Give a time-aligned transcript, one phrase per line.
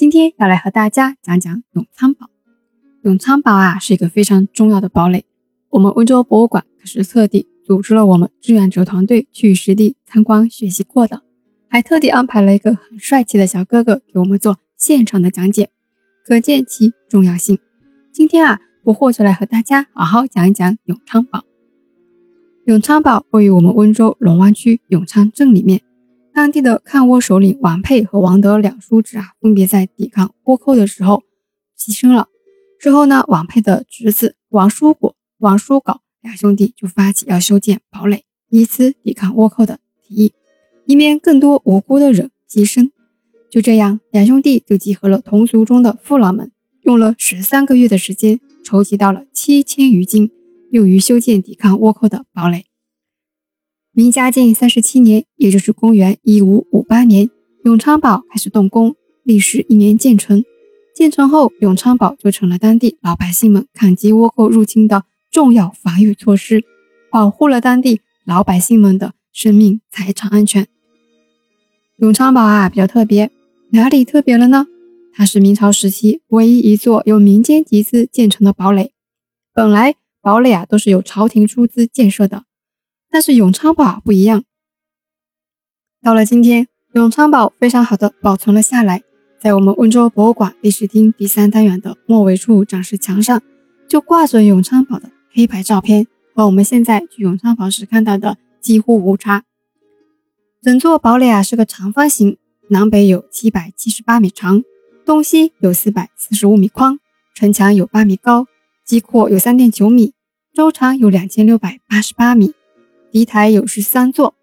[0.00, 2.30] 今天要来和大家讲讲永昌堡。
[3.02, 5.26] 永昌堡啊，是一个非常重要的堡垒。
[5.68, 11.20] 我们温州博物馆可是特地组织了我们志愿者团队去实地参观学习过的，
[11.68, 15.68] 还特地安排了一个很帅气的小哥哥给我们做现场的讲解，
[16.24, 17.58] 可见其重要性。
[18.10, 21.44] 今天啊，我或者来和大家好好讲一讲永昌堡。
[22.64, 25.82] 永昌堡位于我们温州龙湾区永昌镇里面。
[26.32, 31.22] 当地的抗倭首领王佩和王德两叔侄啊，分别在抵抗倭寇的时候
[31.78, 32.28] 牺牲了。
[32.78, 40.32] 之后呢，王佩的侄子王叔果、王叔杲两兄弟就发起要修建堡垒，以此抵抗倭寇的提议，
[40.86, 42.90] 以免更多无辜的人牺牲。
[43.50, 46.52] 就这样，两兄弟就集合了同族中的父老们，
[46.82, 50.30] 用了十三个月的时间，筹集到了七千余斤，
[50.70, 52.64] 用于修建抵抗倭寇的堡垒。
[53.92, 57.28] 明嘉靖三十七年，也就是公元一五五八年，
[57.64, 58.94] 永昌堡开始动工，
[59.24, 60.44] 历时一年建成。
[60.94, 65.02] 建成后，永昌堡就成了当地老百姓们抗击倭寇入侵的
[65.32, 66.62] 重要防御措施，
[67.10, 70.68] 保护了当地老百姓们的生命财产安全。
[71.96, 73.32] 永昌堡啊，比较特别，
[73.70, 74.68] 哪里特别了呢？
[75.12, 78.92] 它是明朝时期唯一一座由民间集资建成的堡垒。
[79.52, 82.44] 本来堡垒啊，都是由朝廷出资建设的。
[83.10, 84.44] 但是永昌堡不一样，
[86.00, 89.02] 到了今天，永昌堡非常好的保存了下来，
[89.40, 93.42] 在我们温州博物馆历史厅第三单元的末尾处展示墙上，
[93.88, 99.42] 就挂着永昌堡的黑白照片，和我们现在去永昌堡时看到的几乎无差。
[100.62, 104.62] 整座堡垒啊是个长方形，南北有七百七十八米长，
[105.04, 107.00] 东西有四百四十五米宽，
[107.34, 108.46] 城墙有八米高，
[108.86, 110.12] 基阔有三点九米，
[110.54, 112.54] 周长有两千六百八十八米。
[113.12, 114.36] 敌台有十三座。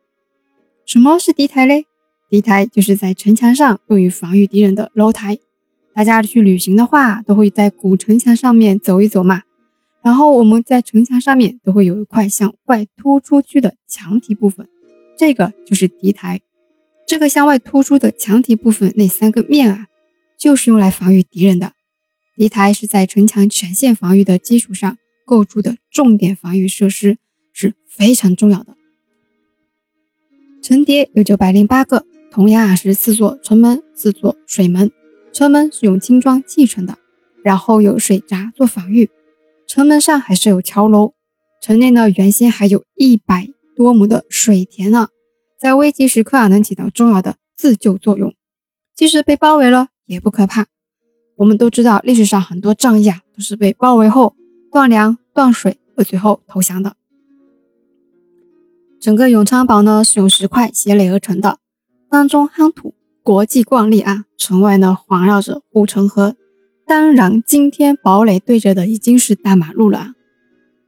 [0.85, 1.85] 什么是敌台嘞？
[2.29, 5.39] 敌台就是在城墙上用于防御敌人的楼台。
[5.93, 9.43] 大家去旅行的话，都会在古城墙上面走一走嘛。
[10.03, 14.67] 然后我们在城墙上面都会有一块向外突出去的墙体部分，
[15.17, 16.41] 这个就是敌台。
[17.05, 19.87] 这个向外突出的墙体部分那三个面啊，
[20.37, 21.71] 就是用来防御敌人的。
[22.35, 27.17] 敌台是在城墙全线防御的基础上构筑的重点防御设施。
[27.59, 28.77] 是非常重要的。
[30.61, 34.91] 城叠有九百零八个，同样啊是四座城门，四座水门。
[35.33, 36.99] 城门是用青砖砌成的，
[37.43, 39.09] 然后有水闸做防御。
[39.65, 41.15] 城门上还是有桥楼。
[41.59, 45.07] 城内呢原先还有一百多亩的水田呢，
[45.59, 48.35] 在危急时刻啊能起到重要的自救作用。
[48.95, 50.67] 即使被包围了也不可怕。
[51.37, 54.35] 我们都知道历史上很多战役啊都是被包围后
[54.71, 56.95] 断粮断水，而最后投降的。
[59.07, 61.59] 整个永昌堡呢是用石块斜垒而成的，
[62.09, 64.25] 当中夯土，国际惯例啊。
[64.37, 66.35] 城外呢环绕着护城河，
[66.85, 70.11] 当然今天堡垒对着的已经是大马路了。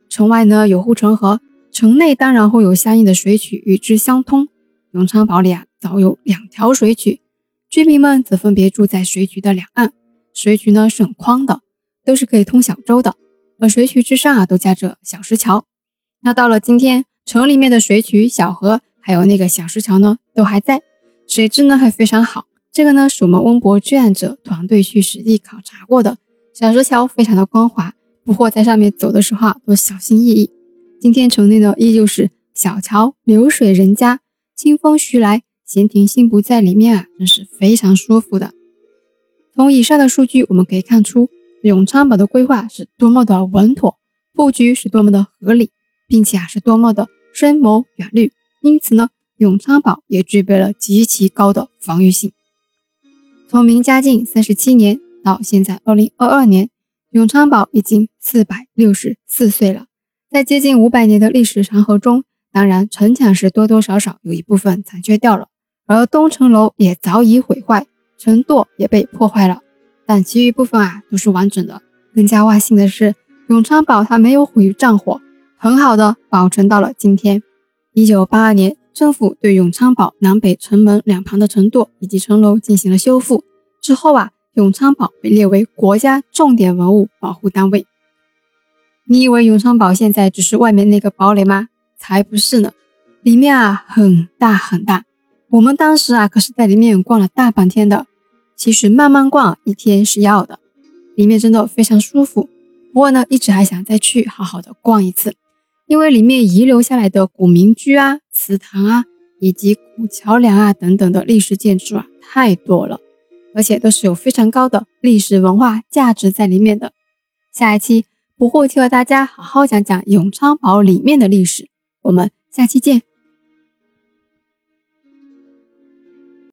[0.09, 1.39] 城外呢有护城河，
[1.71, 4.49] 城内当然会有相应的水渠与之相通。
[4.91, 7.21] 永昌堡里啊早有两条水渠，
[7.69, 9.93] 居民们则分别住在水渠的两岸。
[10.33, 11.61] 水渠呢是很宽的，
[12.03, 13.15] 都是可以通小舟的，
[13.59, 15.63] 而水渠之上啊都架着小石桥。
[16.21, 17.05] 那到了今天。
[17.29, 20.81] 城里面的水渠、小河，还有那个小石桥呢，都还在，
[21.27, 22.47] 水质呢还非常好。
[22.71, 26.17] 这个呢是我们温博志愿者团队去实地考察过的，
[26.55, 30.49] 小石桥非常的光滑，不过在上面走的时候啊都小心翼翼。
[30.99, 34.21] 今天城内呢依旧是小桥流水人家，
[34.55, 38.53] 清风徐来，闲庭信步在里面啊，真是非常舒服的。
[39.53, 41.29] 从以上的数据我们可以看出，
[41.61, 43.99] 永昌堡的规划是多么的稳妥，
[44.33, 45.69] 布局是多么的合理，
[46.07, 47.07] 并且啊是多么的。
[47.39, 52.33] 深谋远虑，因此呢，永昌堡也具备了极其高的防御性。
[53.47, 56.69] 从明嘉靖三十七年到现在二零二二年，
[57.11, 59.85] 永昌堡已经四百六十四岁了。
[60.29, 65.47] 在接近五百年的历史长河中，当然城墙是多多少少有一部分残缺掉了，
[65.87, 69.61] 而东城楼也早已毁坏，城垛也被破坏了，
[70.05, 71.81] 但其余部分啊都是完整的。
[72.13, 73.15] 更加万幸的是，
[73.47, 75.21] 永昌堡它没有毁于战火。
[75.61, 77.43] 很好的保存到了今天。
[77.91, 83.43] 一九八二年，政府对永昌堡南北城门两旁的城垛以及城楼进行了修复。
[83.81, 87.85] 之后啊，永昌堡被列为国家重点文物保护单位。
[89.03, 91.67] 你以为永昌堡现在只是外面那个堡垒吗？
[91.97, 92.71] 才不是呢，
[93.21, 95.03] 里面啊很大很大。
[95.49, 98.05] 我们当时啊可是在里面逛了大半天的。
[98.55, 100.57] 其实慢慢逛一天是要的，
[101.15, 102.47] 里面真的非常舒服。
[102.93, 105.35] 不过呢，一直还想再去好好的逛一次。
[105.89, 109.05] 因为里面遗留下来的古民居啊、祠堂啊，
[109.39, 112.99] 以及古桥梁啊等等的历史建筑啊太多了，
[113.55, 116.93] 而且都是有非常高的历史文化价值在里面的。
[117.51, 118.05] 下一期
[118.37, 121.67] 不会替和大家好好讲讲永昌堡里面的历史，
[122.03, 123.08] 我们下期见。